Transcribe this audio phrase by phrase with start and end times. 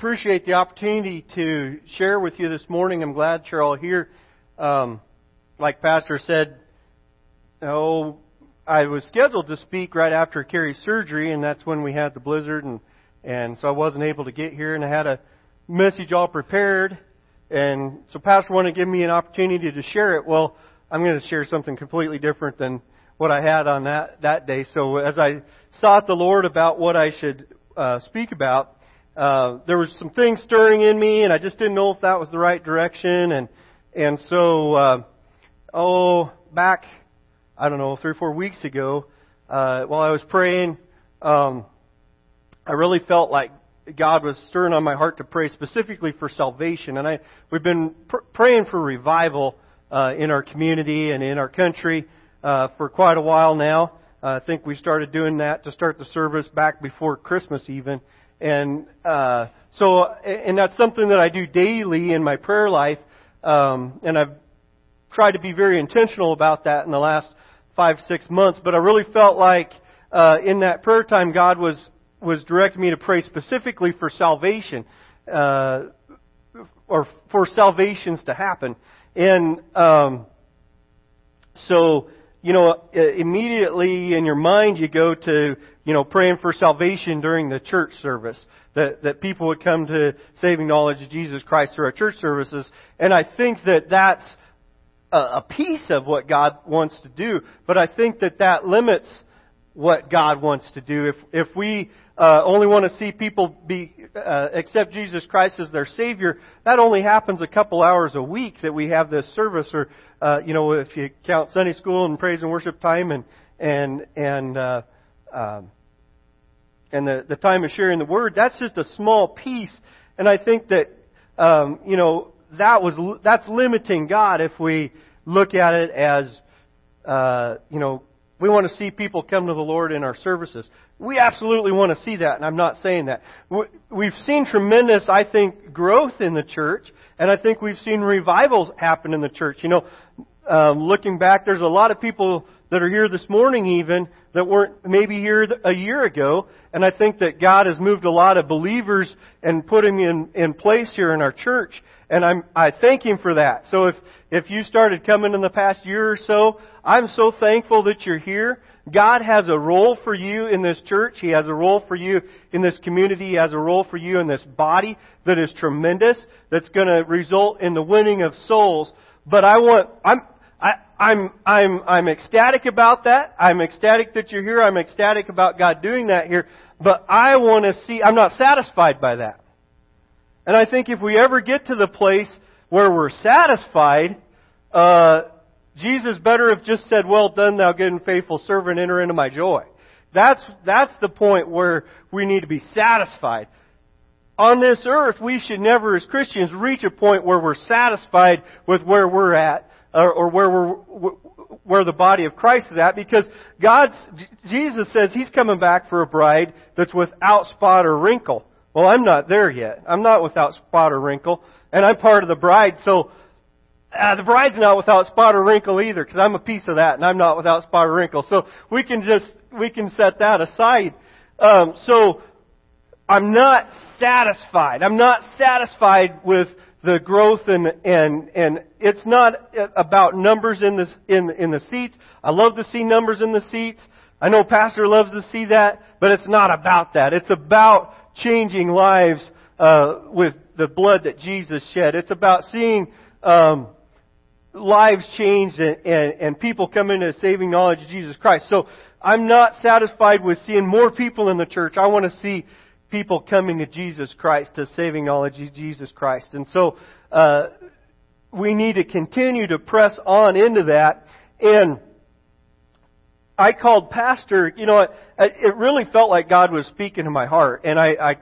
[0.00, 3.02] appreciate the opportunity to share with you this morning.
[3.02, 4.08] I'm glad you're all here.
[4.58, 5.02] Um,
[5.58, 6.56] like Pastor said,
[7.60, 8.16] oh,
[8.66, 12.20] I was scheduled to speak right after Carrie's surgery, and that's when we had the
[12.20, 12.80] blizzard, and
[13.24, 15.20] and so I wasn't able to get here, and I had a
[15.68, 16.96] message all prepared,
[17.50, 20.26] and so Pastor wanted to give me an opportunity to share it.
[20.26, 20.56] Well,
[20.90, 22.80] I'm going to share something completely different than
[23.18, 24.64] what I had on that that day.
[24.72, 25.42] So as I
[25.78, 28.78] sought the Lord about what I should uh, speak about,
[29.16, 32.18] uh, there was some things stirring in me, and I just didn't know if that
[32.20, 33.32] was the right direction.
[33.32, 33.48] And
[33.94, 35.02] and so, uh,
[35.74, 36.84] oh, back,
[37.58, 39.06] I don't know, three or four weeks ago,
[39.48, 40.78] uh, while I was praying,
[41.20, 41.66] um,
[42.64, 43.50] I really felt like
[43.96, 46.96] God was stirring on my heart to pray specifically for salvation.
[46.96, 47.18] And I
[47.50, 49.56] we've been pr- praying for revival
[49.90, 52.06] uh, in our community and in our country
[52.44, 53.92] uh, for quite a while now.
[54.22, 58.00] Uh, I think we started doing that to start the service back before Christmas even.
[58.40, 62.98] And uh, so, and that's something that I do daily in my prayer life.
[63.44, 64.36] Um, and I've
[65.12, 67.32] tried to be very intentional about that in the last
[67.76, 68.60] five, six months.
[68.62, 69.72] But I really felt like
[70.12, 71.76] uh, in that prayer time, God was
[72.20, 74.84] was directing me to pray specifically for salvation,
[75.32, 75.84] uh,
[76.86, 78.76] or for salvations to happen.
[79.16, 80.26] And um,
[81.66, 82.10] so
[82.42, 87.20] you know, uh, immediately in your mind you go to, you know, praying for salvation
[87.20, 88.44] during the church service.
[88.74, 92.70] That, that people would come to saving knowledge of Jesus Christ through our church services.
[93.00, 94.22] And I think that that's
[95.10, 97.40] a, a piece of what God wants to do.
[97.66, 99.08] But I think that that limits
[99.74, 101.06] what God wants to do.
[101.06, 105.70] If, if we uh, only want to see people be uh, accept Jesus Christ as
[105.70, 109.70] their Savior, that only happens a couple hours a week that we have this service,
[109.72, 109.88] or
[110.20, 113.24] uh, you know, if you count Sunday school and praise and worship time, and
[113.58, 114.82] and and uh,
[115.32, 115.70] um,
[116.92, 119.74] and the the time of sharing the Word, that's just a small piece.
[120.18, 120.90] And I think that
[121.38, 124.92] um, you know that was that's limiting God if we
[125.24, 126.26] look at it as
[127.06, 128.02] uh, you know
[128.40, 130.68] we want to see people come to the Lord in our services.
[130.98, 133.22] We absolutely want to see that, and I'm not saying that.
[133.90, 138.70] We've seen tremendous, I think, growth in the church, and I think we've seen revivals
[138.76, 139.58] happen in the church.
[139.62, 139.84] You know,
[140.48, 144.46] um, looking back, there's a lot of people that are here this morning even that
[144.46, 148.38] weren't maybe here a year ago, and I think that God has moved a lot
[148.38, 152.72] of believers and put them in, in place here in our church, and I'm, I
[152.72, 153.64] thank Him for that.
[153.70, 153.96] So if,
[154.30, 158.18] if you started coming in the past year or so, I'm so thankful that you're
[158.18, 158.60] here.
[158.92, 161.16] God has a role for you in this church.
[161.20, 162.20] He has a role for you
[162.52, 163.28] in this community.
[163.28, 166.18] He has a role for you in this body that is tremendous,
[166.50, 168.92] that's going to result in the winning of souls.
[169.26, 170.22] But I want, I'm,
[170.60, 173.34] I, I'm, I'm, I'm ecstatic about that.
[173.38, 174.62] I'm ecstatic that you're here.
[174.62, 176.46] I'm ecstatic about God doing that here.
[176.80, 179.40] But I want to see, I'm not satisfied by that.
[180.46, 182.30] And I think if we ever get to the place
[182.68, 184.16] where we're satisfied,
[184.72, 185.22] uh,
[185.76, 189.28] Jesus better have just said, well done, thou good and faithful servant, enter into my
[189.28, 189.64] joy.
[190.12, 193.48] That's, that's the point where we need to be satisfied.
[194.38, 198.82] On this earth, we should never, as Christians, reach a point where we're satisfied with
[198.82, 201.10] where we're at, or, or where we're,
[201.64, 203.24] where the body of Christ is at, because
[203.60, 203.94] God's,
[204.48, 208.44] Jesus says He's coming back for a bride that's without spot or wrinkle.
[208.74, 209.82] Well, I'm not there yet.
[209.88, 211.42] I'm not without spot or wrinkle,
[211.72, 213.10] and I'm part of the bride, so
[213.96, 216.94] uh, the bride's not without spot or wrinkle either, because I'm a piece of that,
[216.94, 218.22] and I'm not without spot or wrinkle.
[218.22, 220.94] So we can just we can set that aside.
[221.38, 222.22] Um, so
[223.08, 224.82] I'm not satisfied.
[224.84, 226.48] I'm not satisfied with
[226.82, 229.34] the growth and and and it's not
[229.76, 231.96] about numbers in the in in the seats.
[232.22, 233.80] I love to see numbers in the seats.
[234.20, 237.12] I know Pastor loves to see that, but it's not about that.
[237.12, 239.22] It's about changing lives
[239.58, 241.94] uh, with the blood that Jesus shed.
[241.94, 242.92] It's about seeing
[243.22, 243.68] um,
[244.52, 248.46] lives changed and, and, and people come into saving knowledge of Jesus Christ.
[248.48, 248.66] So
[249.00, 251.76] I'm not satisfied with seeing more people in the church.
[251.76, 252.44] I want to see
[252.90, 256.28] people coming to Jesus Christ, to saving knowledge of Jesus Christ.
[256.32, 256.76] And so
[257.10, 257.48] uh,
[258.32, 261.04] we need to continue to press on into that.
[261.40, 261.80] And
[263.40, 267.26] I called Pastor, you know, it, it really felt like God was speaking to my
[267.26, 267.62] heart.
[267.64, 268.16] And I, I,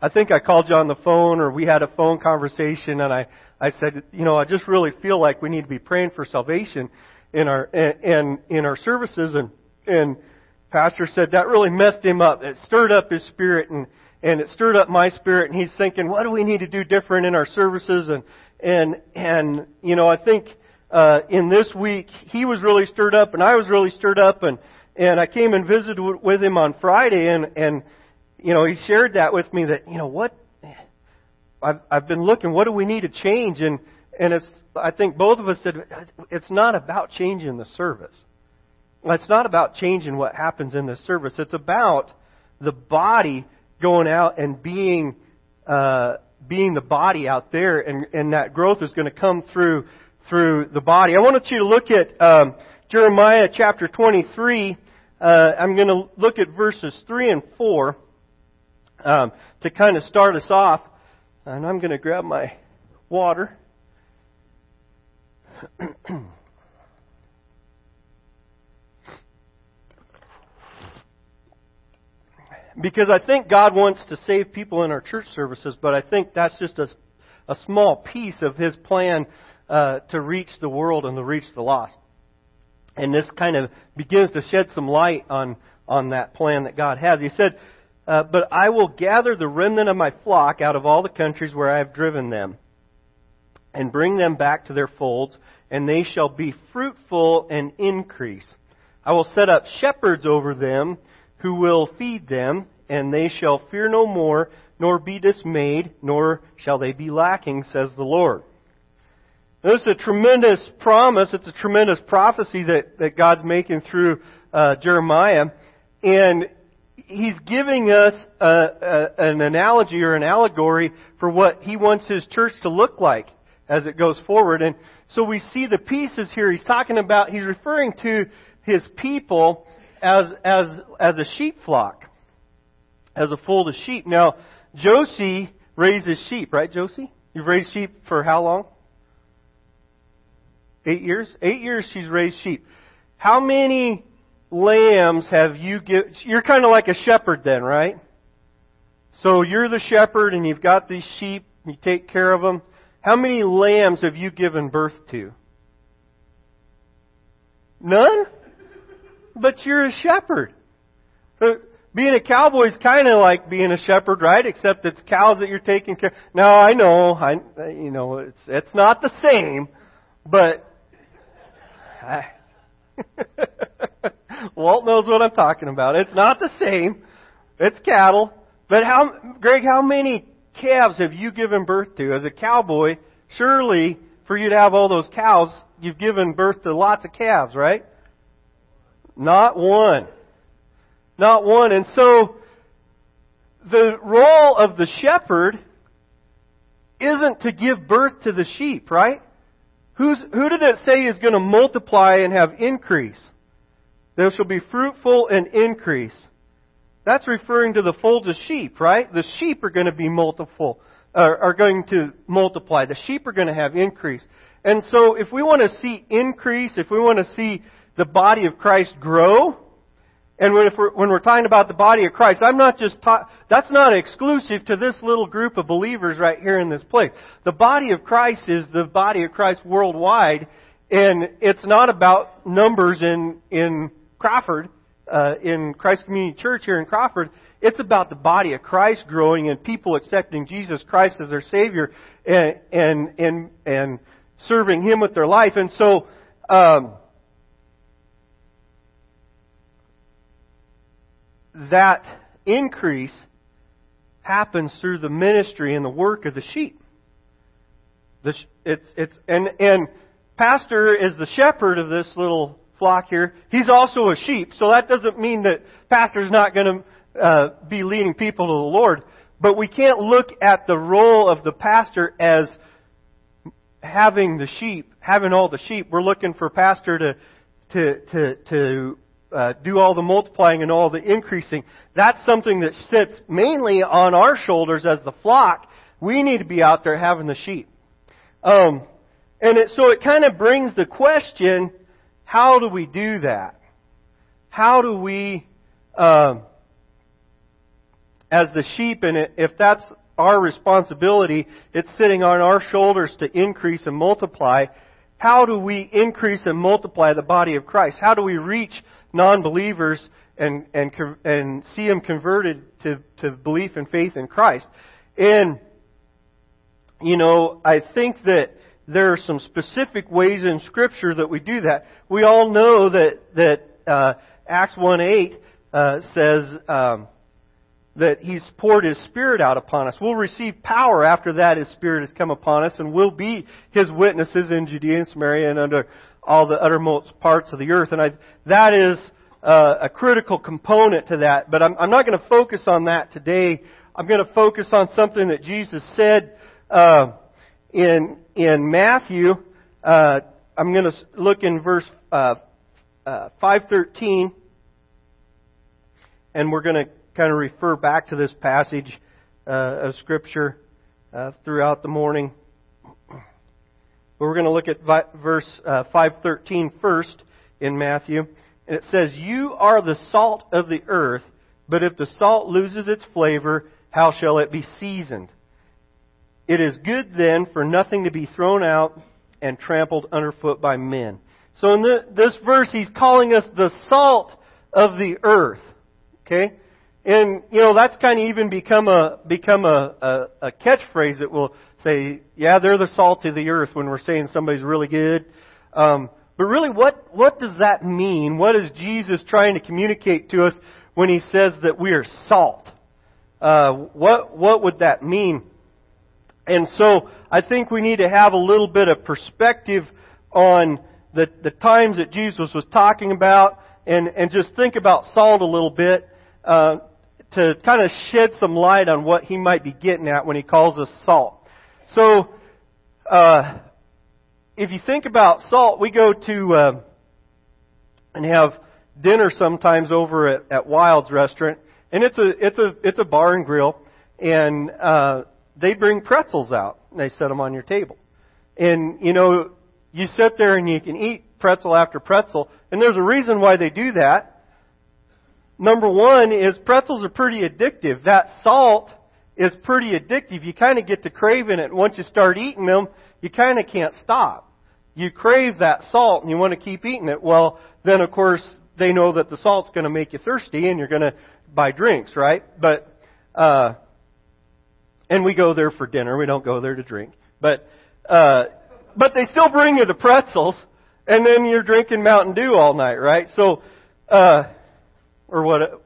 [0.00, 3.12] I think I called you on the phone or we had a phone conversation and
[3.12, 3.26] I,
[3.60, 6.24] I said, you know, I just really feel like we need to be praying for
[6.24, 6.90] salvation
[7.32, 9.50] in our in in our services, and
[9.86, 10.16] and
[10.70, 12.42] Pastor said that really messed him up.
[12.42, 13.86] It stirred up his spirit, and
[14.22, 16.84] and it stirred up my spirit, and he's thinking, what do we need to do
[16.84, 18.22] different in our services, and
[18.60, 20.46] and and you know, I think
[20.92, 24.42] uh, in this week he was really stirred up, and I was really stirred up,
[24.42, 24.58] and
[24.94, 27.82] and I came and visited with him on Friday, and and
[28.38, 30.36] you know, he shared that with me that you know what
[31.62, 33.60] I've, I've been looking, what do we need to change?
[33.60, 33.78] And,
[34.18, 35.74] and it's, I think both of us said,
[36.30, 38.16] it's not about changing the service.
[39.04, 41.34] It's not about changing what happens in the service.
[41.38, 42.12] It's about
[42.60, 43.46] the body
[43.80, 45.16] going out and being,
[45.66, 46.16] uh,
[46.46, 49.86] being the body out there, and, and that growth is going to come through
[50.28, 51.14] through the body.
[51.18, 52.54] I wanted you to look at um,
[52.90, 54.76] Jeremiah chapter 23.
[55.20, 55.24] Uh,
[55.58, 57.96] I'm going to look at verses 3 and 4
[59.04, 59.32] um,
[59.62, 60.80] to kind of start us off.
[61.44, 62.56] And I'm going to grab my
[63.08, 63.56] water.
[72.80, 76.34] because I think God wants to save people in our church services, but I think
[76.34, 76.88] that's just a,
[77.48, 79.26] a small piece of His plan
[79.68, 81.96] uh, to reach the world and to reach the lost.
[82.96, 85.56] And this kind of begins to shed some light on
[85.88, 87.20] on that plan that God has.
[87.20, 87.58] He said,
[88.06, 91.54] uh, "But I will gather the remnant of my flock out of all the countries
[91.54, 92.56] where I have driven them,
[93.74, 95.36] and bring them back to their folds,
[95.70, 98.46] and they shall be fruitful and increase.
[99.04, 100.98] I will set up shepherds over them."
[101.42, 104.48] who will feed them, and they shall fear no more,
[104.78, 108.42] nor be dismayed, nor shall they be lacking, says the Lord.
[109.62, 111.32] This is a tremendous promise.
[111.32, 114.20] It's a tremendous prophecy that, that God's making through
[114.52, 115.46] uh, Jeremiah.
[116.02, 116.46] And
[116.96, 122.26] he's giving us a, a, an analogy or an allegory for what he wants his
[122.26, 123.28] church to look like
[123.68, 124.62] as it goes forward.
[124.62, 124.74] And
[125.10, 126.50] so we see the pieces here.
[126.50, 128.24] He's talking about, he's referring to
[128.64, 129.68] his people
[130.02, 130.66] as, as,
[130.98, 132.06] as a sheep flock,
[133.14, 134.08] as a fold of sheep.
[134.08, 134.34] Now,
[134.74, 137.12] Josie raises sheep, right, Josie?
[137.32, 138.64] You've raised sheep for how long?
[140.84, 141.34] Eight years?
[141.40, 142.66] Eight years she's raised sheep.
[143.16, 144.04] How many
[144.50, 146.14] lambs have you given?
[146.24, 147.96] You're kind of like a shepherd then, right?
[149.20, 152.62] So you're the shepherd and you've got these sheep, and you take care of them.
[153.00, 155.32] How many lambs have you given birth to?
[157.80, 158.26] None?
[159.34, 160.54] but you're a shepherd.
[161.40, 161.54] Uh,
[161.94, 164.46] being a cowboy is kind of like being a shepherd, right?
[164.46, 166.12] Except it's cows that you're taking care.
[166.34, 167.32] Now I know, I
[167.68, 169.68] you know, it's it's not the same,
[170.24, 170.64] but
[174.54, 175.96] Walt knows what I'm talking about.
[175.96, 177.02] It's not the same.
[177.58, 178.32] It's cattle.
[178.68, 180.26] But how, Greg, how many
[180.60, 182.96] calves have you given birth to as a cowboy?
[183.36, 185.48] Surely, for you to have all those cows,
[185.80, 187.84] you've given birth to lots of calves, right?
[189.16, 190.08] Not one.
[191.18, 191.72] Not one.
[191.72, 192.36] And so,
[193.70, 195.58] the role of the shepherd
[197.00, 199.20] isn't to give birth to the sheep, right?
[199.94, 203.20] Who's, who did it say is going to multiply and have increase?
[204.16, 206.16] There shall be fruitful and increase.
[207.04, 209.12] That's referring to the folds of sheep, right?
[209.12, 210.80] The sheep are going to be multiple,
[211.14, 212.86] uh, are going to multiply.
[212.86, 214.24] The sheep are going to have increase.
[214.64, 217.62] And so if we want to see increase, if we want to see
[217.96, 219.56] the body of Christ grow.
[220.38, 223.28] And when, we're, when we're talking about the body of Christ, I'm not just ta-
[223.50, 227.10] that's not exclusive to this little group of believers right here in this place.
[227.44, 230.48] The body of Christ is the body of Christ worldwide,
[230.90, 234.68] and it's not about numbers in in Crawford,
[235.06, 237.30] uh, in Christ Community Church here in Crawford.
[237.60, 241.92] It's about the body of Christ growing and people accepting Jesus Christ as their Savior
[242.26, 243.98] and and and, and
[244.48, 245.52] serving Him with their life.
[245.56, 246.06] And so.
[246.48, 246.94] Um,
[251.54, 252.04] that
[252.46, 253.16] increase
[254.22, 256.80] happens through the ministry and the work of the sheep.
[258.22, 259.88] The, it's, it's, and, and
[260.36, 263.34] pastor is the shepherd of this little flock here.
[263.50, 266.82] He's also a sheep, so that doesn't mean that pastor's not going
[267.14, 269.02] to uh, be leading people to the Lord.
[269.40, 272.48] But we can't look at the role of the pastor as
[273.82, 275.88] having the sheep, having all the sheep.
[275.90, 277.16] We're looking for pastor to
[277.72, 278.98] to to to
[279.34, 281.64] uh, do all the multiplying and all the increasing.
[281.94, 285.68] That's something that sits mainly on our shoulders as the flock.
[286.00, 287.68] We need to be out there having the sheep.
[288.42, 288.86] Um,
[289.40, 291.72] and it, so it kind of brings the question,
[292.24, 293.60] how do we do that?
[294.48, 295.46] How do we,
[295.96, 296.42] um,
[298.30, 299.84] as the sheep, and if that's
[300.18, 304.66] our responsibility, it's sitting on our shoulders to increase and multiply.
[305.18, 307.98] How do we increase and multiply the body of Christ?
[308.00, 308.72] How do we reach
[309.12, 310.06] non-believers
[310.38, 310.92] and, and,
[311.24, 314.66] and see them converted to, to belief and faith in Christ.
[315.16, 315.60] And,
[317.00, 318.50] you know, I think that
[318.88, 321.86] there are some specific ways in Scripture that we do that.
[322.08, 324.14] We all know that, that uh,
[324.48, 325.40] Acts 1 8
[325.72, 327.08] uh, says, um,
[327.96, 329.96] that He's poured His Spirit out upon us.
[330.00, 333.90] We'll receive power after that His Spirit has come upon us, and we'll be His
[333.90, 335.88] witnesses in Judea and Samaria and under
[336.22, 337.92] all the uttermost parts of the earth.
[337.92, 338.12] And I,
[338.46, 338.98] that is
[339.42, 341.50] uh, a critical component to that.
[341.50, 343.62] But I'm, I'm not going to focus on that today.
[343.94, 346.36] I'm going to focus on something that Jesus said
[346.70, 347.12] uh,
[347.72, 349.32] in in Matthew.
[349.82, 350.20] Uh,
[350.56, 352.36] I'm going to look in verse uh,
[353.04, 354.32] uh, 513,
[356.34, 358.98] and we're going to kind of refer back to this passage
[359.46, 360.58] uh, of Scripture
[361.44, 362.32] throughout the morning.
[364.22, 364.82] But we're going to look at
[365.20, 367.24] verse uh, 513 first
[367.58, 368.20] in Matthew.
[368.68, 371.24] And it says, You are the salt of the earth,
[371.68, 375.28] but if the salt loses its flavor, how shall it be seasoned?
[376.46, 378.96] It is good then for nothing to be thrown out
[379.40, 381.18] and trampled underfoot by men.
[381.56, 384.30] So in the, this verse, he's calling us the salt
[384.72, 385.58] of the earth.
[386.24, 386.60] Okay?
[387.04, 391.30] And, you know, that's kind of even become a, become a, a, a catchphrase that
[391.32, 395.26] will say, yeah, they're the salt of the earth when we're saying somebody's really good.
[395.72, 398.38] Um, but really, what, what does that mean?
[398.38, 400.54] What is Jesus trying to communicate to us
[400.94, 402.68] when he says that we are salt?
[403.40, 405.42] Uh, what, what would that mean?
[406.46, 409.84] And so, I think we need to have a little bit of perspective
[410.30, 410.78] on
[411.14, 415.46] the, the times that Jesus was talking about and, and just think about salt a
[415.46, 416.08] little bit.
[416.44, 416.76] Uh,
[417.32, 420.42] to kind of shed some light on what he might be getting at when he
[420.42, 421.38] calls us salt.
[421.94, 422.28] So,
[423.10, 423.58] uh,
[424.56, 426.80] if you think about salt, we go to uh,
[428.14, 428.60] and have
[429.00, 431.58] dinner sometimes over at, at Wild's restaurant,
[431.90, 433.78] and it's a it's a it's a bar and grill,
[434.18, 435.22] and uh,
[435.56, 437.96] they bring pretzels out and they set them on your table,
[438.56, 439.52] and you know
[439.92, 443.56] you sit there and you can eat pretzel after pretzel, and there's a reason why
[443.56, 444.31] they do that
[445.62, 448.02] Number one is pretzels are pretty addictive.
[448.02, 448.90] That salt
[449.36, 450.44] is pretty addictive.
[450.44, 451.72] You kind of get to craving it.
[451.72, 452.88] Once you start eating them,
[453.20, 454.52] you kind of can't stop.
[454.96, 457.22] You crave that salt and you want to keep eating it.
[457.22, 458.42] Well, then of course
[458.76, 461.14] they know that the salt's going to make you thirsty and you're going to
[461.54, 462.42] buy drinks, right?
[462.60, 462.92] But,
[463.32, 463.74] uh,
[465.08, 466.18] and we go there for dinner.
[466.18, 467.12] We don't go there to drink.
[467.40, 467.68] But,
[468.08, 468.46] uh,
[468.96, 470.60] but they still bring you the pretzels
[471.06, 473.28] and then you're drinking Mountain Dew all night, right?
[473.36, 473.62] So,
[474.08, 474.54] uh,
[475.32, 475.82] or what.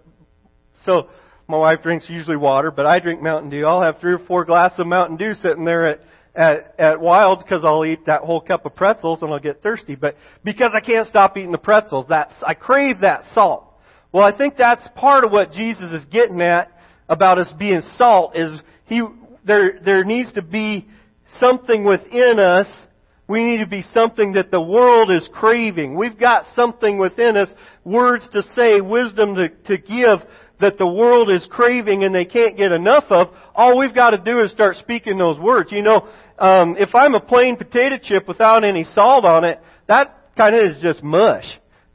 [0.84, 1.08] So
[1.48, 3.66] my wife drinks usually water, but I drink Mountain Dew.
[3.66, 6.00] I'll have three or four glasses of Mountain Dew sitting there at
[6.34, 9.94] at at Wilds because I'll eat that whole cup of pretzels and I'll get thirsty.
[9.94, 13.72] But because I can't stop eating the pretzels, that's I crave that salt.
[14.12, 16.72] Well, I think that's part of what Jesus is getting at
[17.08, 19.02] about us being salt is he
[19.44, 20.86] there there needs to be
[21.38, 22.68] something within us
[23.28, 25.96] we need to be something that the world is craving.
[25.96, 27.48] We've got something within us,
[27.84, 30.20] words to say, wisdom to, to give
[30.60, 33.28] that the world is craving and they can't get enough of.
[33.54, 35.70] All we've got to do is start speaking those words.
[35.72, 40.32] You know, um, if I'm a plain potato chip without any salt on it, that
[40.36, 41.44] kind of is just mush.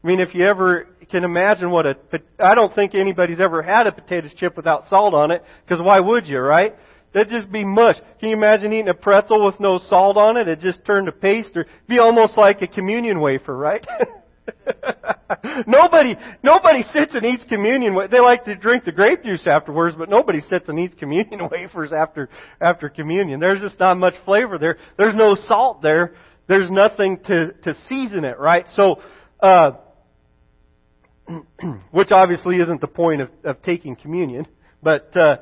[0.04, 1.96] I mean, if you ever can imagine what a,
[2.40, 6.00] I don't think anybody's ever had a potato chip without salt on it, because why
[6.00, 6.76] would you, right?
[7.14, 7.98] That'd just be mush.
[8.20, 10.48] Can you imagine eating a pretzel with no salt on it?
[10.48, 13.86] It just turned to paste or be almost like a communion wafer, right?
[15.68, 17.98] nobody, nobody sits and eats communion.
[18.10, 21.92] They like to drink the grape juice afterwards, but nobody sits and eats communion wafers
[21.92, 23.40] after after communion.
[23.40, 24.78] There's just not much flavor there.
[24.98, 26.16] There's no salt there.
[26.48, 28.66] There's nothing to to season it, right?
[28.76, 29.02] So,
[29.42, 29.72] uh,
[31.92, 34.48] which obviously isn't the point of, of taking communion,
[34.82, 35.38] but uh,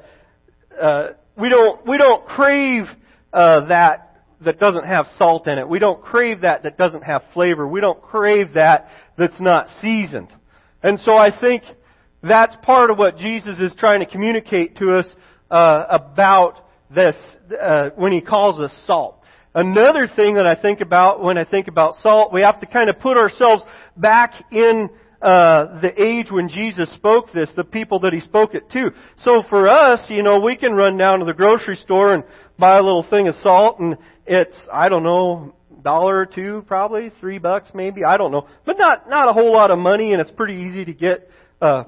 [0.82, 1.08] uh,
[1.40, 2.86] we don't we don't crave
[3.34, 5.68] uh, that that doesn't have salt in it.
[5.68, 7.68] We don't crave that that doesn't have flavor.
[7.68, 10.30] We don't crave that that's not seasoned.
[10.82, 11.64] And so I think
[12.24, 15.06] that's part of what Jesus is trying to communicate to us
[15.52, 17.16] uh, about this
[17.60, 19.22] uh, when he calls us salt.
[19.54, 22.90] Another thing that I think about when I think about salt, we have to kind
[22.90, 23.64] of put ourselves
[23.98, 24.90] back in
[25.22, 28.92] uh, the age when Jesus spoke this, the people that he spoke it to.
[29.18, 32.24] So for us, you know, we can run down to the grocery store and
[32.58, 37.12] buy a little thing of salt and it's, I don't know, dollar or two probably,
[37.20, 38.48] three bucks maybe, I don't know.
[38.66, 41.30] But not, not a whole lot of money and it's pretty easy to get,
[41.62, 41.84] uh,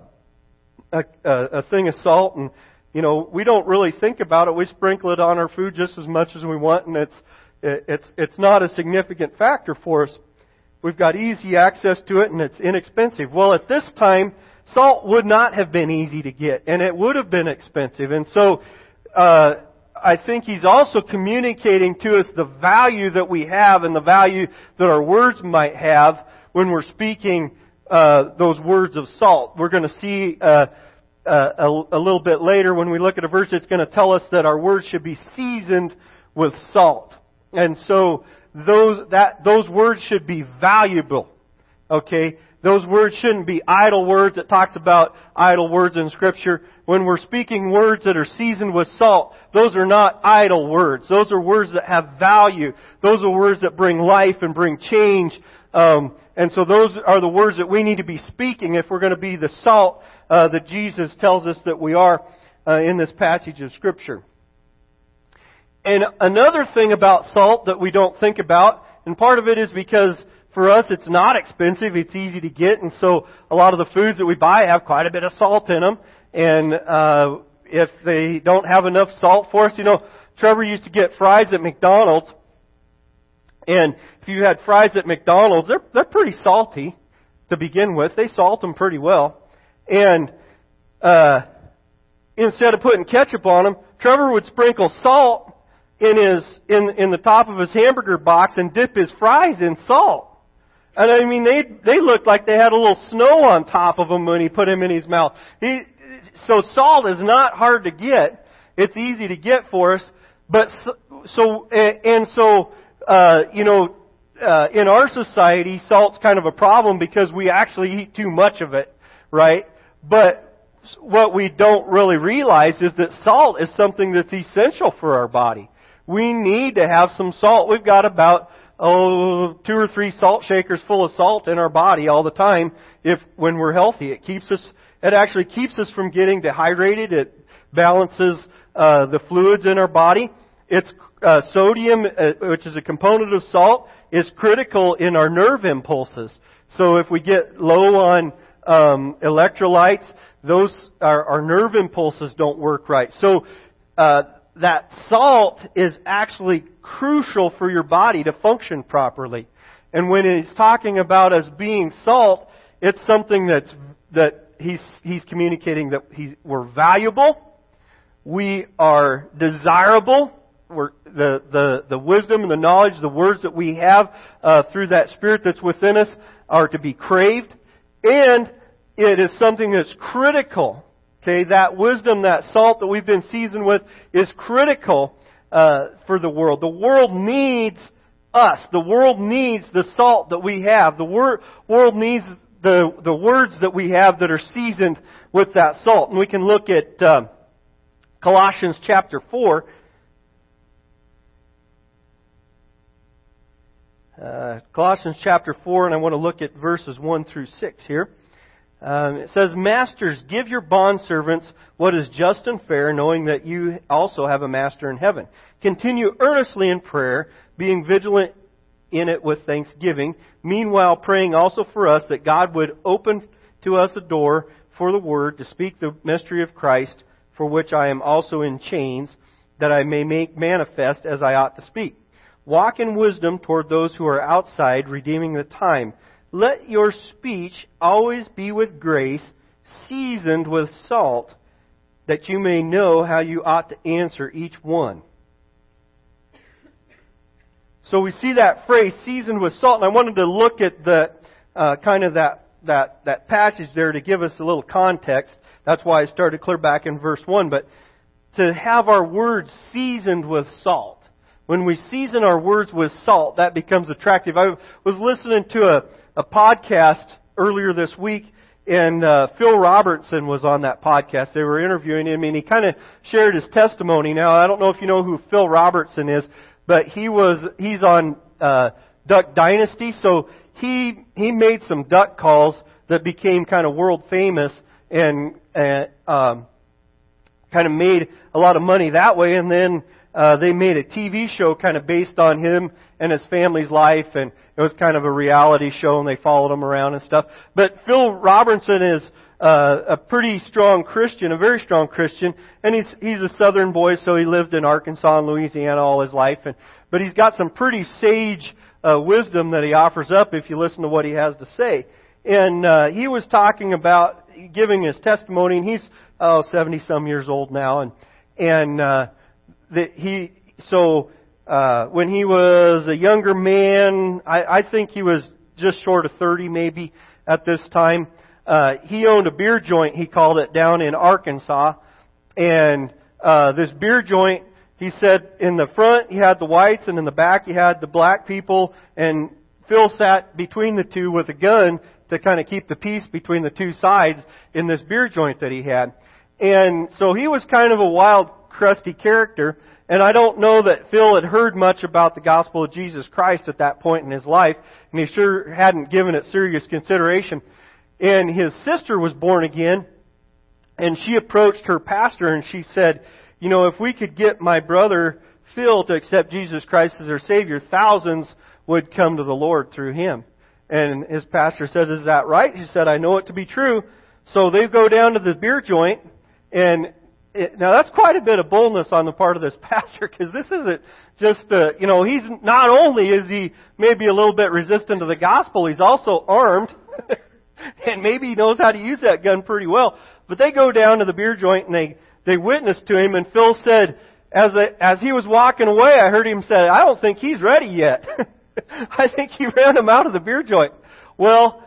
[0.91, 2.51] a, a, a thing of salt and,
[2.93, 4.55] you know, we don't really think about it.
[4.55, 7.15] We sprinkle it on our food just as much as we want and it's,
[7.63, 10.17] it's, it's not a significant factor for us.
[10.81, 13.31] We've got easy access to it and it's inexpensive.
[13.31, 14.33] Well, at this time,
[14.73, 18.11] salt would not have been easy to get and it would have been expensive.
[18.11, 18.61] And so,
[19.15, 19.55] uh,
[20.03, 24.47] I think he's also communicating to us the value that we have and the value
[24.79, 27.51] that our words might have when we're speaking
[27.89, 29.57] uh, those words of salt.
[29.57, 30.65] We're going to see uh,
[31.25, 33.85] uh, a, a little bit later when we look at a verse, it's going to
[33.85, 35.95] tell us that our words should be seasoned
[36.33, 37.13] with salt.
[37.53, 41.29] And so those, that, those words should be valuable.
[41.89, 42.37] Okay?
[42.63, 44.37] Those words shouldn't be idle words.
[44.37, 46.61] It talks about idle words in scripture.
[46.85, 51.07] When we're speaking words that are seasoned with salt, those are not idle words.
[51.09, 52.73] Those are words that have value.
[53.01, 55.39] Those are words that bring life and bring change.
[55.73, 58.99] Um, and so those are the words that we need to be speaking if we're
[58.99, 62.21] going to be the salt uh, that Jesus tells us that we are
[62.67, 64.23] uh, in this passage of scripture.
[65.83, 69.71] And another thing about salt that we don't think about, and part of it is
[69.71, 70.21] because
[70.53, 73.91] for us it's not expensive, it's easy to get, and so a lot of the
[73.93, 75.97] foods that we buy have quite a bit of salt in them.
[76.33, 80.03] And uh, if they don't have enough salt for us, you know,
[80.37, 82.31] Trevor used to get fries at McDonald's,
[83.67, 86.95] and if you had fries at McDonald's, they're they're pretty salty
[87.49, 88.15] to begin with.
[88.15, 89.41] They salt them pretty well,
[89.87, 90.31] and
[91.01, 91.41] uh,
[92.37, 95.50] instead of putting ketchup on them, Trevor would sprinkle salt
[96.01, 99.77] in his in in the top of his hamburger box and dip his fries in
[99.85, 100.27] salt.
[100.97, 104.09] And I mean, they they looked like they had a little snow on top of
[104.09, 105.33] them when he put them in his mouth.
[105.61, 105.83] He,
[106.47, 110.03] so salt is not hard to get; it's easy to get for us.
[110.49, 110.95] But so,
[111.27, 112.73] so and so,
[113.07, 113.95] uh, you know,
[114.41, 118.59] uh, in our society, salt's kind of a problem because we actually eat too much
[118.59, 118.93] of it,
[119.29, 119.65] right?
[120.03, 120.47] But
[120.99, 125.69] what we don't really realize is that salt is something that's essential for our body.
[126.07, 127.69] We need to have some salt.
[127.69, 132.07] We've got about oh two or three salt shakers full of salt in our body
[132.07, 132.71] all the time
[133.03, 134.11] if when we're healthy.
[134.11, 134.71] It keeps us
[135.03, 137.11] it actually keeps us from getting dehydrated.
[137.11, 137.39] It
[137.73, 138.43] balances
[138.75, 140.29] uh, the fluids in our body.
[140.69, 140.91] It's
[141.21, 146.37] uh, sodium, uh, which is a component of salt, is critical in our nerve impulses.
[146.77, 148.33] So if we get low on
[148.67, 150.09] um, electrolytes,
[150.43, 153.09] those our, our nerve impulses don't work right.
[153.19, 153.45] So
[153.97, 154.23] uh,
[154.61, 159.47] that salt is actually crucial for your body to function properly.
[159.93, 162.47] And when he's talking about us being salt,
[162.81, 163.73] it's something that's,
[164.13, 167.37] that he's, he's communicating that he's, we're valuable,
[168.23, 170.31] we are desirable,
[170.69, 174.87] we're, the, the, the wisdom and the knowledge, the words that we have uh, through
[174.87, 176.09] that spirit that's within us
[176.47, 177.53] are to be craved,
[178.03, 178.51] and
[178.95, 180.85] it is something that's critical
[181.21, 185.13] Okay, that wisdom, that salt that we've been seasoned with is critical
[185.51, 186.61] uh, for the world.
[186.61, 187.77] The world needs
[188.33, 188.59] us.
[188.71, 190.97] The world needs the salt that we have.
[190.97, 192.25] The wor- world needs
[192.63, 194.99] the, the words that we have that are seasoned
[195.31, 196.09] with that salt.
[196.09, 197.27] And we can look at uh,
[198.23, 199.65] Colossians chapter 4.
[204.19, 208.09] Uh, Colossians chapter 4, and I want to look at verses 1 through 6 here.
[208.81, 213.77] Um, it says, Masters, give your bondservants what is just and fair, knowing that you
[213.89, 215.27] also have a master in heaven.
[215.61, 218.33] Continue earnestly in prayer, being vigilant
[218.91, 223.27] in it with thanksgiving, meanwhile praying also for us that God would open
[223.63, 227.03] to us a door for the word to speak the mystery of Christ,
[227.37, 229.15] for which I am also in chains,
[229.59, 231.95] that I may make manifest as I ought to speak.
[232.45, 235.93] Walk in wisdom toward those who are outside, redeeming the time.
[236.31, 239.23] Let your speech always be with grace,
[239.87, 241.33] seasoned with salt,
[242.07, 245.01] that you may know how you ought to answer each one.
[247.85, 251.11] So we see that phrase, seasoned with salt, and I wanted to look at the
[251.53, 255.35] uh, kind of that, that, that passage there to give us a little context.
[255.65, 257.49] That's why I started clear back in verse 1.
[257.49, 257.67] But
[258.37, 260.99] to have our words seasoned with salt.
[261.47, 264.37] When we season our words with salt, that becomes attractive.
[264.37, 265.83] I was listening to
[266.15, 267.05] a, podcast
[267.37, 268.25] earlier this week,
[268.67, 271.33] and uh, Phil Robertson was on that podcast.
[271.33, 274.13] They were interviewing him, and he kind of shared his testimony.
[274.13, 276.25] Now, I don't know if you know who Phil Robertson is,
[276.67, 278.71] but he was he's on uh,
[279.07, 282.55] Duck Dynasty, so he he made some duck calls
[282.87, 284.57] that became kind of world famous
[284.89, 286.45] and uh, um,
[287.51, 289.35] kind of made a lot of money that way.
[289.35, 293.25] And then uh, they made a TV show kind of based on him and his
[293.29, 296.93] family's life, and it was kind of a reality show, and they followed him around
[296.93, 297.25] and stuff.
[297.55, 302.87] But Phil Robertson is uh, a pretty strong Christian, a very strong Christian, and he's
[303.01, 306.55] he's a Southern boy, so he lived in Arkansas and Louisiana all his life, and
[306.91, 310.83] but he's got some pretty sage uh, wisdom that he offers up if you listen
[310.83, 311.87] to what he has to say.
[312.23, 315.83] And uh, he was talking about giving his testimony, and he's
[316.19, 317.91] oh seventy some years old now, and
[318.37, 319.07] and uh,
[319.71, 320.31] that he
[320.69, 321.11] so
[321.47, 326.11] uh, when he was a younger man, I, I think he was just short of
[326.19, 326.93] 30 maybe
[327.27, 328.07] at this time.
[328.45, 331.73] uh, he owned a beer joint, he called it, down in Arkansas.
[332.35, 334.45] And uh, this beer joint,
[334.77, 337.81] he said in the front you had the whites and in the back you had
[337.81, 338.73] the black people.
[338.97, 339.29] And
[339.69, 341.79] Phil sat between the two with a gun
[342.09, 344.19] to kind of keep the peace between the two sides
[344.53, 345.93] in this beer joint that he had.
[346.39, 348.31] And so he was kind of a wild,
[348.61, 349.57] crusty character.
[349.89, 353.49] And I don't know that Phil had heard much about the gospel of Jesus Christ
[353.49, 354.55] at that point in his life,
[354.91, 357.41] and he sure hadn't given it serious consideration.
[357.99, 359.87] And his sister was born again,
[360.77, 363.01] and she approached her pastor and she said,
[363.39, 365.23] you know, if we could get my brother
[365.55, 368.31] Phil to accept Jesus Christ as their Savior, thousands
[368.67, 370.23] would come to the Lord through him.
[370.69, 372.55] And his pastor says, is that right?
[372.55, 373.81] He said, I know it to be true.
[374.25, 376.01] So they go down to the beer joint
[376.51, 376.93] and
[377.33, 380.33] it, now that's quite a bit of boldness on the part of this pastor because
[380.33, 380.81] this isn't
[381.19, 385.05] just uh, you know he's not only is he maybe a little bit resistant to
[385.05, 386.69] the gospel he's also armed
[387.85, 389.97] and maybe he knows how to use that gun pretty well.
[390.27, 393.25] But they go down to the beer joint and they they witness to him and
[393.31, 393.99] Phil said
[394.31, 397.41] as a, as he was walking away I heard him say I don't think he's
[397.41, 398.05] ready yet.
[398.69, 400.73] I think he ran him out of the beer joint.
[401.17, 401.65] Well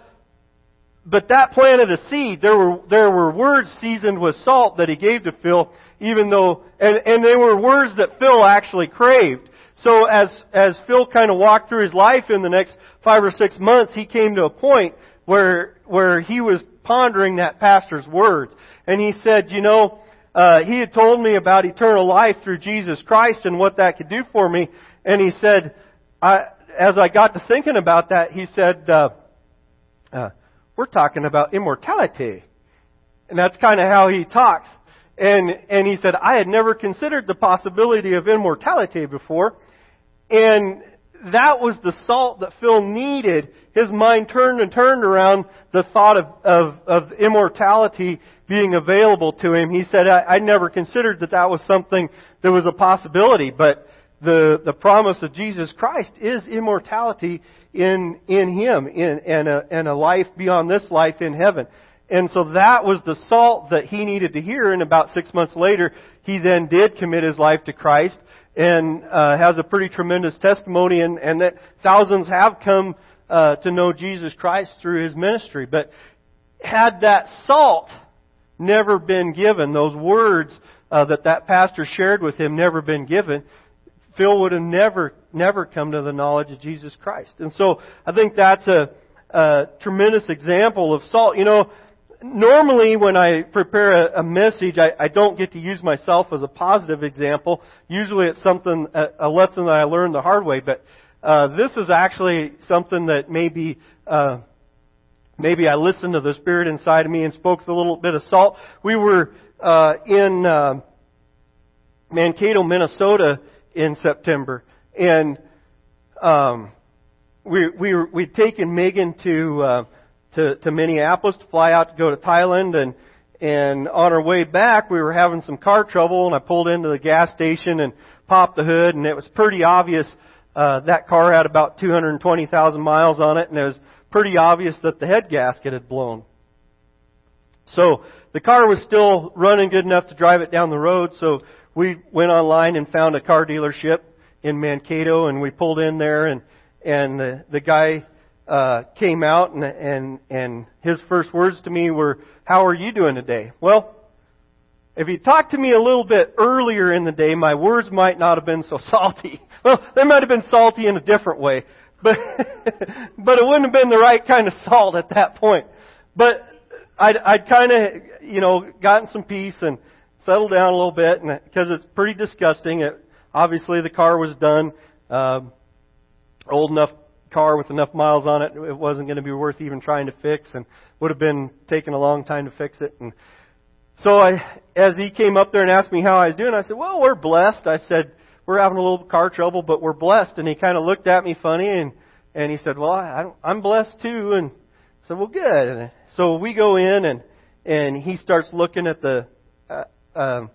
[1.06, 2.40] but that planted a seed.
[2.40, 6.62] There were, there were words seasoned with salt that he gave to Phil, even though,
[6.80, 9.50] and, and they were words that Phil actually craved.
[9.76, 13.30] So as, as Phil kind of walked through his life in the next five or
[13.30, 18.54] six months, he came to a point where, where he was pondering that pastor's words.
[18.86, 19.98] And he said, you know,
[20.34, 24.08] uh, he had told me about eternal life through Jesus Christ and what that could
[24.08, 24.68] do for me.
[25.04, 25.74] And he said,
[26.20, 26.46] I,
[26.78, 29.10] as I got to thinking about that, he said, uh,
[30.12, 30.30] uh,
[30.76, 32.44] we're talking about immortality.
[33.28, 34.68] And that's kind of how he talks.
[35.16, 39.56] And, and he said, I had never considered the possibility of immortality before.
[40.28, 40.82] And
[41.32, 43.48] that was the salt that Phil needed.
[43.74, 49.54] His mind turned and turned around the thought of, of, of immortality being available to
[49.54, 49.70] him.
[49.70, 52.08] He said, I, I never considered that that was something
[52.42, 53.88] that was a possibility, but
[54.24, 59.88] the, the promise of Jesus Christ is immortality in, in Him, in, and, a, and
[59.88, 61.66] a life beyond this life in heaven.
[62.10, 65.56] And so that was the salt that he needed to hear, and about six months
[65.56, 68.18] later, he then did commit his life to Christ,
[68.56, 72.94] and uh, has a pretty tremendous testimony, and, and that thousands have come
[73.28, 75.66] uh, to know Jesus Christ through his ministry.
[75.66, 75.90] But
[76.62, 77.88] had that salt
[78.58, 80.56] never been given, those words
[80.90, 83.42] uh, that that pastor shared with him never been given,
[84.16, 87.33] Phil would have never, never come to the knowledge of Jesus Christ.
[87.38, 88.90] And so I think that's a,
[89.31, 91.37] a tremendous example of salt.
[91.37, 91.70] You know,
[92.22, 96.42] normally when I prepare a, a message, I, I don't get to use myself as
[96.42, 97.61] a positive example.
[97.88, 100.85] Usually it's something, a, a lesson that I learned the hard way, but
[101.22, 104.38] uh, this is actually something that maybe, uh,
[105.38, 108.22] maybe I listened to the Spirit inside of me and spoke a little bit of
[108.24, 108.57] salt.
[108.83, 110.81] We were uh, in uh,
[112.11, 113.40] Mankato, Minnesota,
[113.74, 114.64] in September,
[114.98, 115.38] and
[116.22, 116.72] um,
[117.44, 119.84] we we we'd taken Megan to uh,
[120.34, 122.94] to to Minneapolis to fly out to go to Thailand, and
[123.40, 126.88] and on our way back we were having some car trouble, and I pulled into
[126.88, 127.92] the gas station and
[128.26, 130.06] popped the hood, and it was pretty obvious
[130.56, 133.78] uh, that car had about 220,000 miles on it, and it was
[134.10, 136.22] pretty obvious that the head gasket had blown.
[137.74, 141.40] So the car was still running good enough to drive it down the road, so
[141.74, 143.98] we went online and found a car dealership
[144.42, 146.42] in Mankato, and we pulled in there, and
[146.84, 148.06] and the, the guy
[148.46, 152.92] uh, came out, and and and his first words to me were, "How are you
[152.92, 153.94] doing today?" Well,
[154.96, 158.18] if he talked to me a little bit earlier in the day, my words might
[158.18, 159.40] not have been so salty.
[159.64, 161.64] Well, they might have been salty in a different way,
[162.02, 162.16] but
[163.18, 165.66] but it wouldn't have been the right kind of salt at that point.
[166.14, 166.46] But
[166.98, 169.78] I'd I'd kind of you know gotten some peace and
[170.24, 172.80] settle down a little bit, and because it's pretty disgusting.
[172.80, 174.72] It, obviously, the car was done.
[175.10, 175.40] Uh,
[176.50, 176.90] old enough
[177.30, 180.14] car with enough miles on it, it wasn't going to be worth even trying to
[180.22, 180.64] fix, and
[181.00, 182.94] would have been taking a long time to fix it.
[183.00, 183.12] And
[184.02, 186.62] so, I, as he came up there and asked me how I was doing, I
[186.62, 188.12] said, "Well, we're blessed." I said,
[188.46, 191.24] "We're having a little car trouble, but we're blessed." And he kind of looked at
[191.24, 191.92] me funny, and
[192.34, 196.37] and he said, "Well, I, I'm blessed too." And I said, "Well, good." And so
[196.37, 197.22] we go in, and
[197.64, 199.26] and he starts looking at the
[199.70, 199.84] uh,
[200.14, 200.50] um,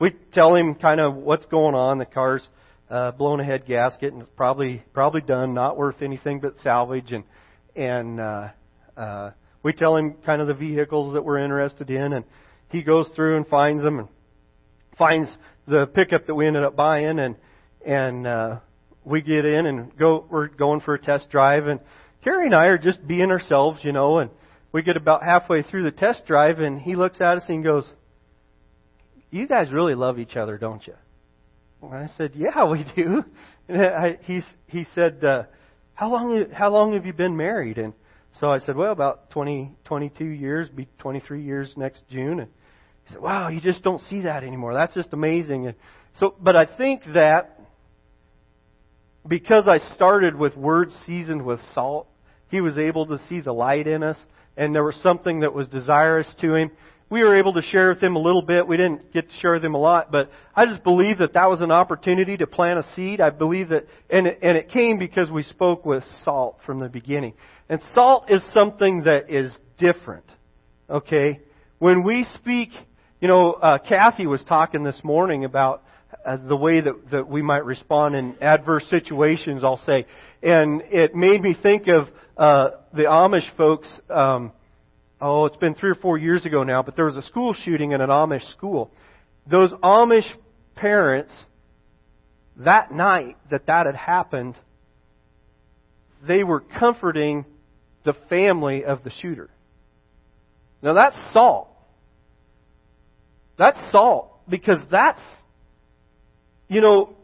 [0.00, 1.98] we tell him kind of what's going on.
[1.98, 2.46] The car's
[2.90, 7.12] uh, blown a head gasket and it's probably probably done, not worth anything but salvage.
[7.12, 7.24] And
[7.76, 8.48] and uh,
[8.96, 9.30] uh,
[9.62, 12.24] we tell him kind of the vehicles that we're interested in, and
[12.70, 14.08] he goes through and finds them and
[14.98, 15.30] finds
[15.66, 17.36] the pickup that we ended up buying, and
[17.84, 18.58] and uh,
[19.04, 20.26] we get in and go.
[20.30, 21.80] We're going for a test drive, and
[22.22, 24.30] Carrie and I are just being ourselves, you know, and
[24.72, 27.84] we get about halfway through the test drive, and he looks at us and goes,
[29.34, 30.94] "You guys really love each other, don't you?"
[31.82, 33.24] And I said, "Yeah, we do."
[33.66, 35.44] And I, he he said, uh,
[35.94, 37.94] "How long how long have you been married?" And
[38.38, 42.50] so I said, "Well, about twenty twenty two years, be 23 years next June." And
[43.04, 44.74] he said, "Wow, you just don't see that anymore.
[44.74, 45.76] That's just amazing." And
[46.18, 47.58] so, but I think that
[49.26, 52.06] because I started with words seasoned with salt,
[52.50, 54.18] he was able to see the light in us,
[54.56, 56.70] and there was something that was desirous to him.
[57.10, 58.66] We were able to share with them a little bit.
[58.66, 61.48] We didn't get to share with them a lot, but I just believe that that
[61.48, 63.20] was an opportunity to plant a seed.
[63.20, 66.88] I believe that, and it, and it came because we spoke with salt from the
[66.88, 67.34] beginning.
[67.68, 70.24] And salt is something that is different.
[70.88, 71.40] Okay?
[71.78, 72.70] When we speak,
[73.20, 75.82] you know, uh, Kathy was talking this morning about
[76.24, 80.06] uh, the way that, that we might respond in adverse situations, I'll say.
[80.42, 83.88] And it made me think of uh, the Amish folks.
[84.08, 84.52] Um,
[85.20, 87.92] oh, it's been three or four years ago now, but there was a school shooting
[87.92, 88.90] in an Amish school.
[89.50, 90.26] Those Amish
[90.74, 91.32] parents,
[92.56, 94.54] that night that that had happened,
[96.26, 97.44] they were comforting
[98.04, 99.50] the family of the shooter.
[100.82, 101.68] Now that's salt.
[103.56, 105.20] That's salt because that's
[106.68, 107.14] you know,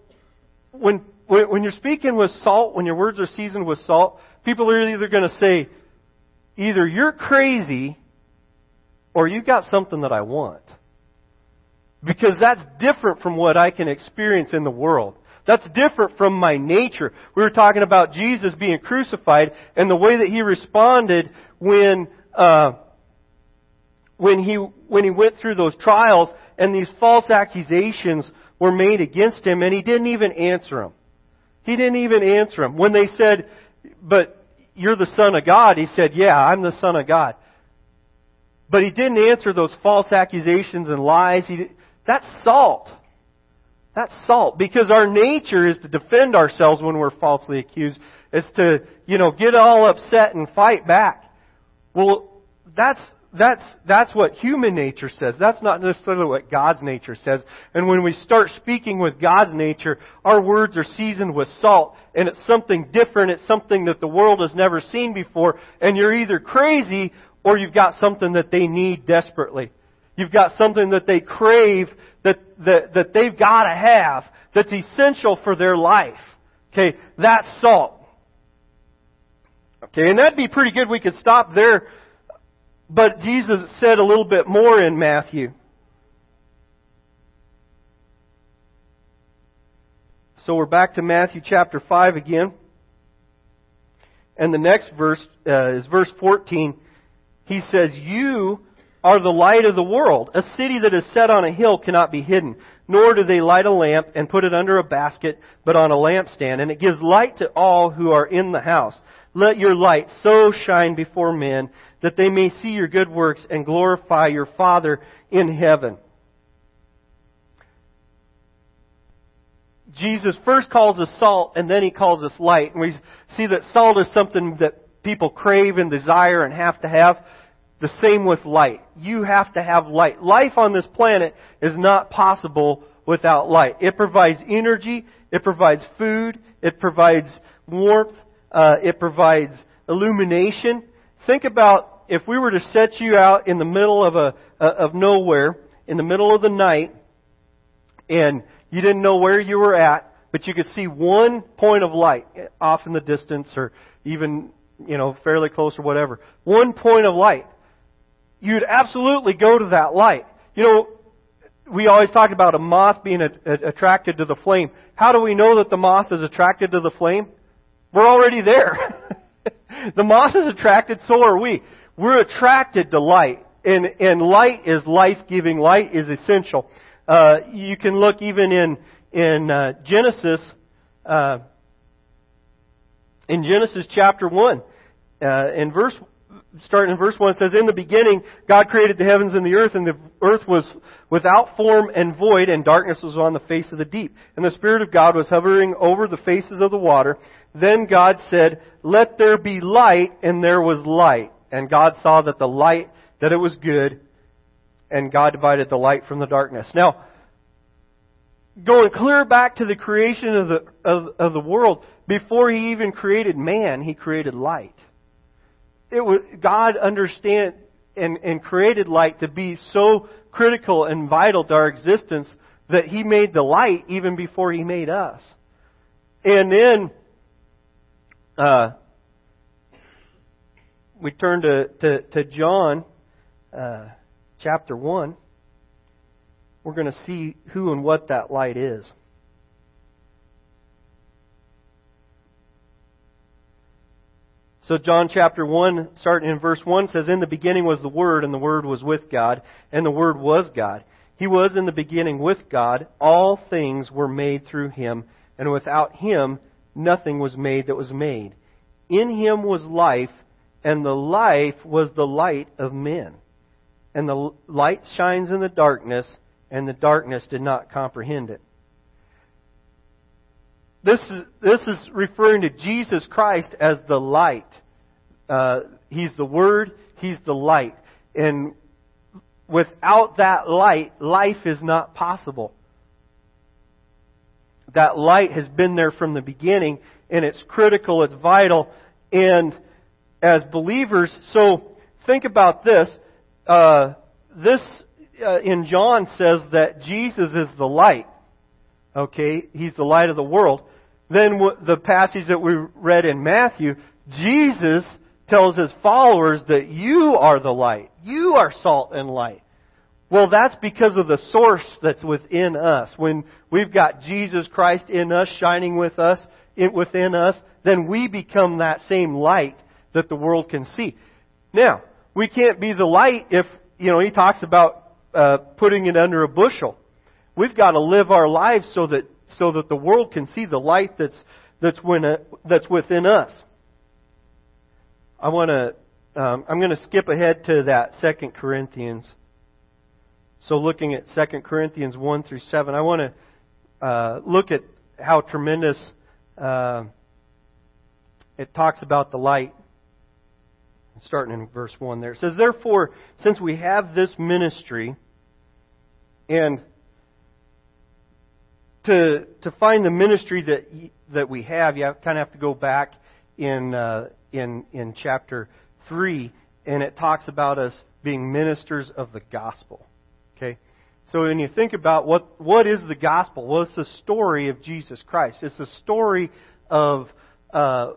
[0.73, 4.89] when, when you're speaking with salt, when your words are seasoned with salt, people are
[4.89, 5.69] either going to say,
[6.57, 7.97] either you're crazy
[9.15, 10.63] or you've got something that I want.
[12.03, 15.17] Because that's different from what I can experience in the world.
[15.47, 17.13] That's different from my nature.
[17.35, 22.73] We were talking about Jesus being crucified and the way that he responded when, uh,
[24.17, 29.45] when he, when he went through those trials and these false accusations were made against
[29.45, 30.93] him, and he didn't even answer them.
[31.63, 32.77] He didn't even answer them.
[32.77, 33.49] When they said,
[34.03, 34.40] But
[34.75, 37.35] you're the Son of God, he said, Yeah, I'm the Son of God.
[38.71, 41.47] But he didn't answer those false accusations and lies.
[41.47, 41.67] He,
[42.07, 42.89] that's salt.
[43.97, 44.59] That's salt.
[44.59, 47.99] Because our nature is to defend ourselves when we're falsely accused.
[48.33, 51.25] It's to, you know, get all upset and fight back.
[51.95, 52.31] Well,
[52.77, 53.01] that's
[53.33, 55.37] that's, that's what human nature says.
[55.39, 57.43] That's not necessarily what God's nature says.
[57.75, 62.27] And when we start speaking with God's nature, our words are seasoned with salt, and
[62.29, 63.31] it's something different.
[63.31, 67.13] It's something that the world has never seen before, and you're either crazy
[67.45, 69.71] or you've got something that they need desperately.
[70.17, 71.89] You've got something that they crave,
[72.25, 76.19] that, that, that they've got to have, that's essential for their life.
[76.73, 77.97] Okay, that's salt.
[79.85, 80.89] Okay, and that'd be pretty good.
[80.89, 81.87] We could stop there
[82.91, 85.53] but Jesus said a little bit more in Matthew.
[90.45, 92.53] So we're back to Matthew chapter 5 again.
[94.37, 96.77] And the next verse uh, is verse 14.
[97.45, 98.61] He says, You
[99.05, 100.31] are the light of the world.
[100.35, 102.57] A city that is set on a hill cannot be hidden.
[102.89, 105.95] Nor do they light a lamp and put it under a basket, but on a
[105.95, 106.61] lampstand.
[106.61, 108.99] And it gives light to all who are in the house.
[109.33, 111.71] Let your light so shine before men
[112.03, 115.99] that they may see your good works and glorify your Father in heaven.
[119.97, 122.73] Jesus first calls us salt and then he calls us light.
[122.73, 122.93] And we
[123.37, 127.19] see that salt is something that people crave and desire and have to have.
[127.81, 128.83] The same with light.
[128.99, 130.23] You have to have light.
[130.23, 133.77] Life on this planet is not possible without light.
[133.81, 137.29] It provides energy, it provides food, it provides
[137.67, 138.15] warmth,
[138.53, 139.55] uh, it provides
[139.89, 140.85] illumination.
[141.27, 144.95] Think about if we were to set you out in the middle of a of
[144.95, 145.57] nowhere,
[145.87, 146.95] in the middle of the night,
[148.09, 151.93] and you didn't know where you were at, but you could see one point of
[151.93, 153.73] light eh, off in the distance, or
[154.05, 154.51] even
[154.87, 156.21] you know fairly close or whatever.
[156.45, 157.47] One point of light.
[158.41, 160.27] You'd absolutely go to that light.
[160.55, 160.89] You know,
[161.71, 164.71] we always talk about a moth being a, a, attracted to the flame.
[164.95, 167.29] How do we know that the moth is attracted to the flame?
[167.93, 169.17] We're already there.
[169.97, 171.63] the moth is attracted, so are we.
[171.97, 173.45] We're attracted to light.
[173.65, 175.59] And, and light is life-giving.
[175.59, 176.71] Light is essential.
[177.07, 178.79] Uh, you can look even in,
[179.13, 180.41] in uh, Genesis,
[181.05, 181.39] uh,
[183.29, 184.63] in Genesis chapter 1,
[185.23, 185.95] uh, in verse
[186.65, 189.55] starting in verse 1, it says, In the beginning, God created the heavens and the
[189.55, 190.69] earth, and the earth was
[191.09, 194.15] without form and void, and darkness was on the face of the deep.
[194.37, 197.19] And the Spirit of God was hovering over the faces of the water.
[197.55, 201.33] Then God said, Let there be light, and there was light.
[201.53, 204.01] And God saw that the light, that it was good,
[204.91, 206.71] and God divided the light from the darkness.
[206.75, 207.05] Now,
[208.63, 212.91] going clear back to the creation of the, of, of the world, before He even
[212.91, 214.75] created man, He created light.
[215.91, 217.55] It was, God understand
[217.97, 222.29] and, and created light to be so critical and vital to our existence
[222.69, 225.21] that He made the light even before He made us.
[226.25, 226.91] And then,
[228.39, 228.71] uh,
[231.01, 232.85] we turn to, to, to John
[233.57, 233.87] uh,
[234.43, 235.17] chapter 1.
[236.63, 238.91] We're going to see who and what that light is.
[244.71, 248.23] So John chapter 1, starting in verse 1, says, In the beginning was the Word,
[248.23, 250.85] and the Word was with God, and the Word was God.
[251.17, 252.87] He was in the beginning with God.
[253.01, 255.07] All things were made through Him,
[255.37, 256.39] and without Him
[256.73, 258.37] nothing was made that was made.
[258.89, 260.13] In Him was life,
[260.63, 263.17] and the life was the light of men.
[263.93, 266.07] And the light shines in the darkness,
[266.49, 268.41] and the darkness did not comprehend it.
[270.83, 274.47] This is, this is referring to Jesus Christ as the light.
[275.31, 277.75] Uh, he's the Word, He's the light.
[278.15, 278.55] And
[279.49, 282.53] without that light, life is not possible.
[284.75, 288.69] That light has been there from the beginning, and it's critical, it's vital,
[289.13, 289.57] and
[290.23, 291.63] as believers, so
[292.07, 292.89] think about this.
[293.47, 293.95] Uh,
[294.37, 294.61] this
[295.25, 298.07] uh, in John says that Jesus is the light.
[298.95, 300.63] Okay, he's the light of the world.
[301.09, 303.75] Then the passage that we read in Matthew,
[304.11, 304.85] Jesus
[305.31, 307.91] tells his followers that you are the light.
[308.05, 309.43] You are salt and light.
[310.11, 312.93] Well, that's because of the source that's within us.
[312.97, 316.19] When we've got Jesus Christ in us, shining with us,
[316.75, 319.57] within us, then we become that same light
[319.95, 320.97] that the world can see.
[321.53, 321.83] Now,
[322.15, 323.47] we can't be the light if,
[323.79, 326.77] you know, he talks about uh, putting it under a bushel.
[327.37, 329.05] We've got to live our lives so that
[329.39, 331.17] so that the world can see the light that's
[331.61, 333.31] that's when uh, that's within us.
[335.23, 335.75] I want to.
[336.21, 339.07] Um, I'm going to skip ahead to that Second Corinthians.
[340.47, 343.03] So, looking at Second Corinthians one through seven, I want
[343.81, 344.63] to uh, look at
[344.99, 345.79] how tremendous
[346.39, 346.85] uh,
[348.39, 349.55] it talks about the light.
[351.05, 352.91] Starting in verse one, there it says, "Therefore,
[353.23, 354.97] since we have this ministry,
[356.29, 356.61] and
[358.85, 362.53] to to find the ministry that that we have, you kind of have to go
[362.55, 362.95] back
[363.39, 365.49] in uh, in in chapter
[365.89, 366.33] three,
[366.67, 369.87] and it talks about us being ministers of the gospel.
[370.37, 370.59] Okay,
[371.13, 374.63] so when you think about what what is the gospel, well, it's the story of
[374.63, 375.43] Jesus Christ.
[375.43, 376.31] It's the story
[376.69, 377.09] of
[377.53, 377.93] uh,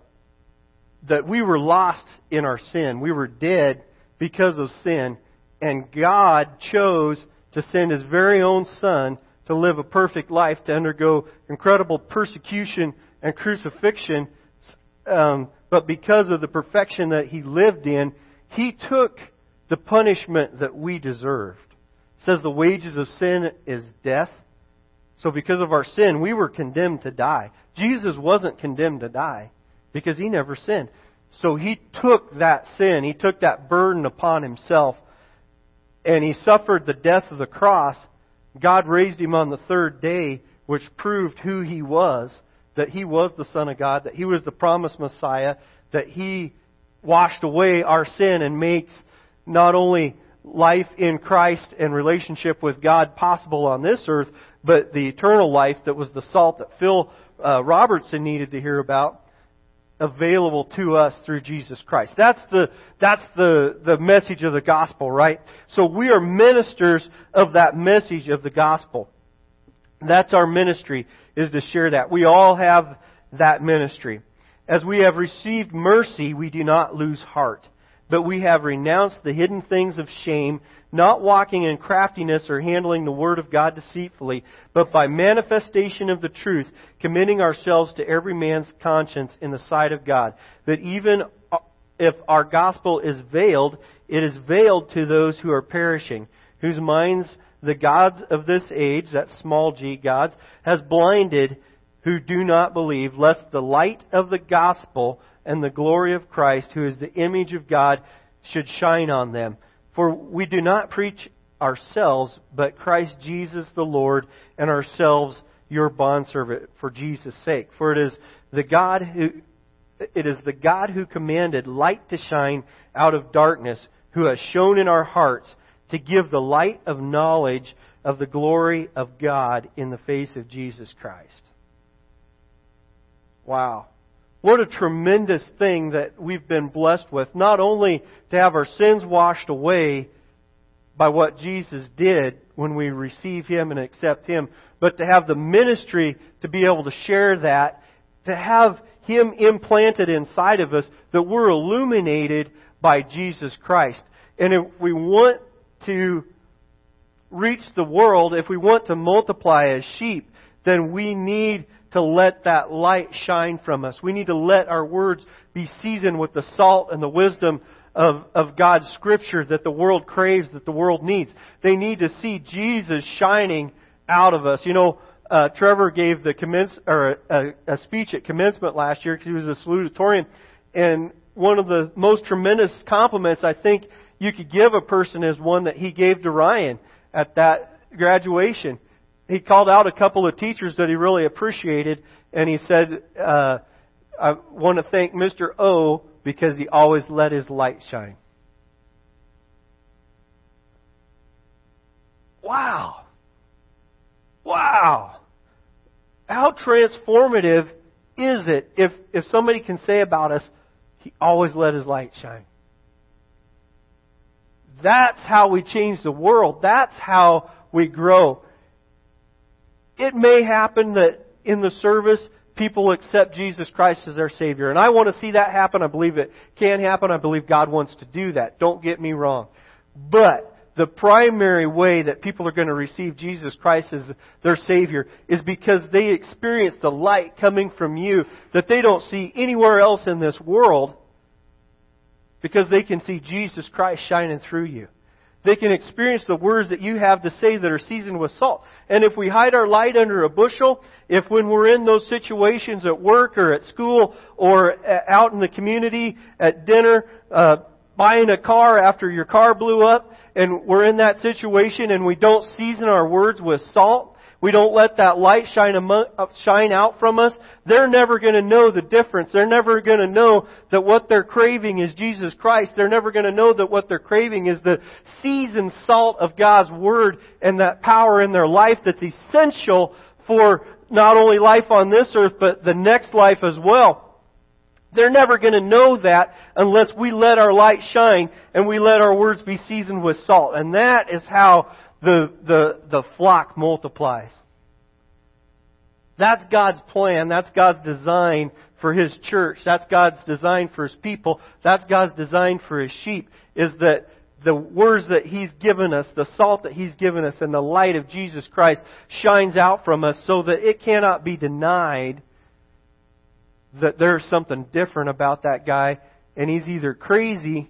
[1.08, 3.00] that we were lost in our sin.
[3.00, 3.84] We were dead
[4.18, 5.18] because of sin,
[5.62, 10.74] and God chose to send His very own Son to live a perfect life, to
[10.74, 14.28] undergo incredible persecution and crucifixion.
[15.06, 18.14] Um, but because of the perfection that he lived in,
[18.50, 19.18] he took
[19.70, 21.58] the punishment that we deserved.
[22.20, 24.30] It says the wages of sin is death.
[25.18, 27.50] So because of our sin, we were condemned to die.
[27.76, 29.50] Jesus wasn't condemned to die
[29.94, 30.90] because he never sinned.
[31.42, 34.96] So he took that sin, he took that burden upon himself,
[36.06, 37.98] and he suffered the death of the cross
[38.62, 42.32] God raised him on the third day, which proved who he was,
[42.76, 45.56] that he was the Son of God, that he was the promised Messiah,
[45.92, 46.54] that he
[47.02, 48.94] washed away our sin and makes
[49.46, 54.30] not only life in Christ and relationship with God possible on this earth,
[54.64, 57.12] but the eternal life that was the salt that Phil
[57.44, 59.22] uh, Robertson needed to hear about
[60.00, 62.14] available to us through Jesus Christ.
[62.18, 65.40] That's the, that's the, the message of the gospel, right?
[65.76, 69.10] So we are ministers of that message of the gospel.
[70.08, 72.12] That's our ministry, is to share that.
[72.12, 72.98] We all have
[73.34, 74.22] that ministry.
[74.68, 77.68] As we have received mercy, we do not lose heart
[78.14, 80.62] but we have renounced the hidden things of shame,
[80.92, 86.22] not walking in craftiness or handling the word of God deceitfully, but by manifestation of
[86.22, 86.68] the truth,
[87.00, 90.36] committing ourselves to every man's conscience in the sight of God.
[90.68, 91.58] That even uh,
[91.98, 96.28] if our gospel is veiled, it is veiled to those who are perishing,
[96.60, 97.28] whose minds
[97.64, 101.58] the gods of this age, that small g gods, has blinded,
[102.02, 106.70] who do not believe, lest the light of the gospel and the glory of Christ,
[106.74, 108.02] who is the image of God,
[108.52, 109.58] should shine on them.
[109.96, 111.30] For we do not preach
[111.62, 117.70] ourselves, but Christ Jesus the Lord, and ourselves your bondservant for Jesus' sake.
[117.78, 118.18] For it is
[118.52, 119.30] the God who
[120.16, 124.78] it is the God who commanded light to shine out of darkness, who has shown
[124.78, 125.48] in our hearts
[125.94, 130.50] to give the light of knowledge of the glory of God in the face of
[130.50, 131.44] Jesus Christ.
[133.46, 133.90] Wow.
[134.42, 137.28] what a tremendous thing that we've been blessed with.
[137.36, 140.10] Not only to have our sins washed away
[140.98, 145.36] by what Jesus did when we receive Him and accept Him, but to have the
[145.36, 147.84] ministry to be able to share that,
[148.26, 154.02] to have Him implanted inside of us, that we're illuminated by Jesus Christ.
[154.40, 155.40] And if we want
[155.86, 156.24] to
[157.32, 160.30] reach the world, if we want to multiply as sheep,
[160.66, 163.98] then we need to let that light shine from us.
[164.02, 165.24] We need to let our words
[165.54, 167.62] be seasoned with the salt and the wisdom
[167.96, 171.32] of, of God's Scripture that the world craves, that the world needs.
[171.62, 173.72] They need to see Jesus shining
[174.10, 174.62] out of us.
[174.66, 179.16] You know, uh, Trevor gave the commence or a, a speech at commencement last year
[179.16, 180.26] because he was a salutatorian,
[180.74, 183.86] and one of the most tremendous compliments I think
[184.24, 186.80] you could give a person is one that he gave to Ryan
[187.14, 188.80] at that graduation.
[189.28, 193.60] He called out a couple of teachers that he really appreciated, and he said, uh,
[194.20, 195.50] "I want to thank Mr.
[195.60, 198.16] O because he always let his light shine."
[202.42, 203.02] Wow.
[204.46, 205.18] Wow.
[206.28, 207.68] How transformative
[208.18, 210.48] is it if, if somebody can say about us,
[211.00, 212.46] he always let his light shine?
[214.82, 216.60] That's how we change the world.
[216.62, 218.42] That's how we grow.
[219.98, 222.22] It may happen that in the service,
[222.56, 224.70] people accept Jesus Christ as their Savior.
[224.70, 225.82] And I want to see that happen.
[225.82, 227.12] I believe it can happen.
[227.12, 228.60] I believe God wants to do that.
[228.60, 229.48] Don't get me wrong.
[229.96, 234.04] But the primary way that people are going to receive Jesus Christ as
[234.44, 239.32] their Savior is because they experience the light coming from you that they don't see
[239.36, 240.96] anywhere else in this world
[242.44, 244.88] because they can see Jesus Christ shining through you.
[245.46, 248.64] They can experience the words that you have to say that are seasoned with salt.
[248.88, 252.86] And if we hide our light under a bushel, if when we're in those situations
[252.86, 254.76] at work or at school or
[255.10, 257.58] out in the community, at dinner, uh,
[257.98, 262.16] buying a car after your car blew up, and we're in that situation and we
[262.16, 264.13] don't season our words with salt,
[264.44, 267.32] we don't let that light shine, among, uh, shine out from us,
[267.66, 269.30] they're never going to know the difference.
[269.32, 272.74] They're never going to know that what they're craving is Jesus Christ.
[272.76, 274.82] They're never going to know that what they're craving is the
[275.22, 279.96] seasoned salt of God's Word and that power in their life that's essential
[280.28, 284.20] for not only life on this earth, but the next life as well.
[284.94, 289.00] They're never going to know that unless we let our light shine and we let
[289.00, 290.56] our words be seasoned with salt.
[290.56, 291.72] And that is how
[292.04, 294.32] the, the, the flock multiplies.
[296.18, 297.30] That's God's plan.
[297.30, 298.52] That's God's design
[298.82, 299.60] for His church.
[299.66, 301.40] That's God's design for His people.
[301.64, 304.08] That's God's design for His sheep, is that
[304.44, 307.96] the words that He's given us, the salt that He's given us, and the light
[307.96, 308.82] of Jesus Christ
[309.22, 312.22] shines out from us so that it cannot be denied
[313.82, 316.00] that there's something different about that guy,
[316.36, 317.70] and he's either crazy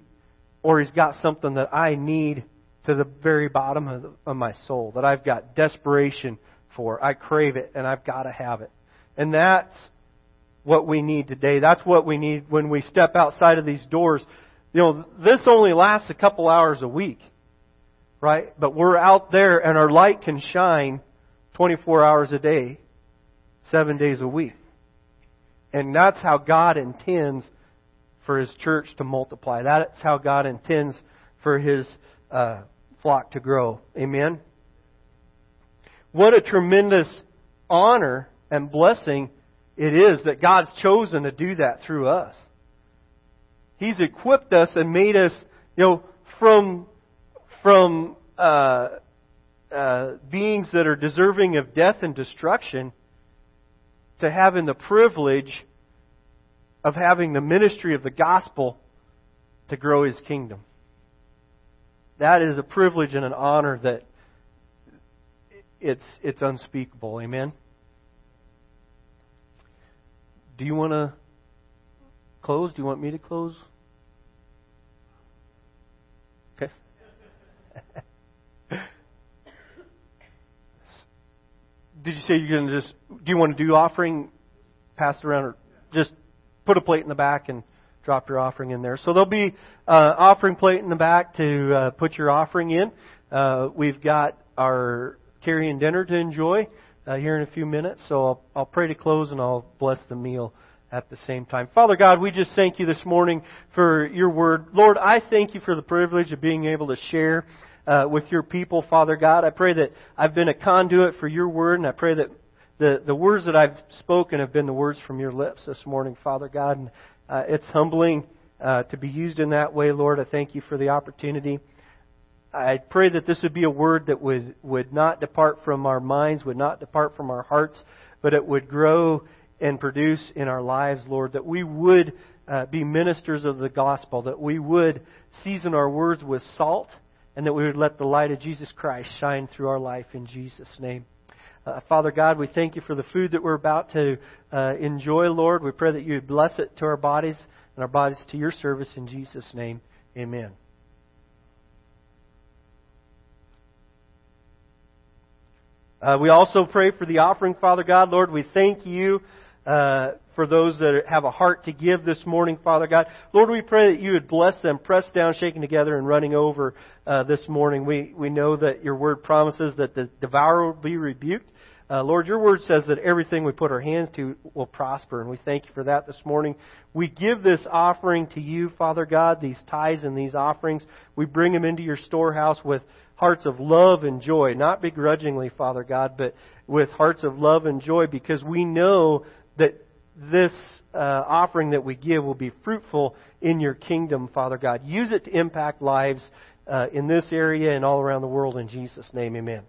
[0.62, 2.44] or he's got something that I need
[2.86, 6.38] to the very bottom of, of my soul that I've got desperation
[6.76, 7.04] for.
[7.04, 8.72] I crave it and I've got to have it.
[9.16, 9.76] And that's
[10.64, 11.60] what we need today.
[11.60, 14.26] That's what we need when we step outside of these doors.
[14.74, 17.20] You know, this only lasts a couple hours a week,
[18.22, 18.58] right?
[18.60, 21.02] But we're out there and our light can shine
[21.56, 22.80] 24 hours a day,
[23.70, 24.54] seven days a week.
[25.72, 27.46] And that's how God intends
[28.26, 29.64] for His church to multiply.
[29.64, 30.96] That's how God intends
[31.44, 31.88] for His
[32.32, 32.62] uh,
[33.04, 33.82] flock to grow.
[33.95, 34.39] Amen?
[36.12, 37.22] What a tremendous
[37.70, 39.30] honor and blessing
[39.78, 42.36] it is that God's chosen to do that through us.
[43.78, 45.34] He's equipped us and made us,
[45.76, 46.04] you know,
[46.39, 46.88] from,
[47.62, 48.89] from, uh,
[49.72, 52.93] uh, beings that are deserving of death and destruction
[54.20, 55.66] to having the privilege
[56.84, 58.78] of having the ministry of the gospel
[59.70, 60.60] to grow his kingdom.
[62.20, 64.03] That is a privilege and an honor that
[65.82, 67.20] it's, it's unspeakable.
[67.22, 67.51] Amen?
[70.57, 71.14] Do you want to
[72.41, 72.72] close?
[72.74, 73.55] Do you want me to close?
[76.55, 76.72] Okay.
[82.03, 84.30] Did you say you're going to just, do you want to do offering,
[84.95, 85.55] pass around, or
[85.93, 86.11] just
[86.66, 87.64] put a plate in the back and
[88.04, 88.97] drop your offering in there.
[88.97, 89.56] So there'll be
[89.88, 92.91] uh, offering plate in the back to uh, put your offering in.
[93.32, 96.68] Uh, we've got our carrying dinner to enjoy
[97.08, 98.01] uh, here in a few minutes.
[98.08, 100.54] So I'll, I'll pray to close and I'll bless the meal
[100.91, 101.68] at the same time.
[101.74, 103.41] Father God, we just thank you this morning
[103.74, 104.68] for your word.
[104.74, 107.45] Lord, I thank you for the privilege of being able to share
[107.88, 109.43] uh, with your people, Father God.
[109.43, 112.30] I pray that I've been a conduit for your word, and I pray that
[112.78, 116.18] the, the words that I've spoken have been the words from your lips this morning,
[116.24, 116.78] Father God.
[116.78, 116.91] And
[117.30, 118.26] uh, it's humbling
[118.59, 120.19] uh, to be used in that way, Lord.
[120.19, 121.59] I thank you for the opportunity.
[122.53, 125.99] I pray that this would be a word that would, would not depart from our
[125.99, 127.82] minds, would not depart from our hearts,
[128.21, 129.24] but it would grow
[129.59, 132.13] and produce in our lives, Lord, that we would
[132.47, 135.01] uh, be ministers of the gospel, that we would
[135.43, 136.89] season our words with salt,
[137.36, 140.28] and that we would let the light of Jesus Christ shine through our life in
[140.28, 141.05] Jesus' name.
[141.66, 144.18] Uh, Father God, we thank you for the food that we're about to
[144.51, 145.64] uh, enjoy, Lord.
[145.64, 147.38] We pray that you would bless it to our bodies
[147.76, 149.80] and our bodies to your service in Jesus' name.
[150.18, 150.51] Amen.
[156.01, 158.09] Uh, we also pray for the offering, Father God.
[158.09, 159.22] Lord, we thank you
[159.66, 163.05] uh, for those that have a heart to give this morning, Father God.
[163.32, 166.74] Lord, we pray that you would bless them, pressed down, shaken together, and running over
[167.07, 167.86] uh, this morning.
[167.86, 171.49] We, we know that your word promises that the devourer will be rebuked.
[171.90, 175.30] Uh, Lord, your word says that everything we put our hands to will prosper, and
[175.30, 176.56] we thank you for that this morning.
[176.94, 180.86] We give this offering to you, Father God, these tithes and these offerings.
[181.16, 182.82] We bring them into your storehouse with
[183.16, 186.36] hearts of love and joy, not begrudgingly, Father God, but
[186.68, 189.26] with hearts of love and joy because we know
[189.58, 189.76] that
[190.16, 190.54] this
[190.94, 194.82] uh, offering that we give will be fruitful in your kingdom, Father God.
[194.86, 196.24] Use it to impact lives
[196.68, 199.36] uh, in this area and all around the world in Jesus' name.
[199.36, 199.64] Amen.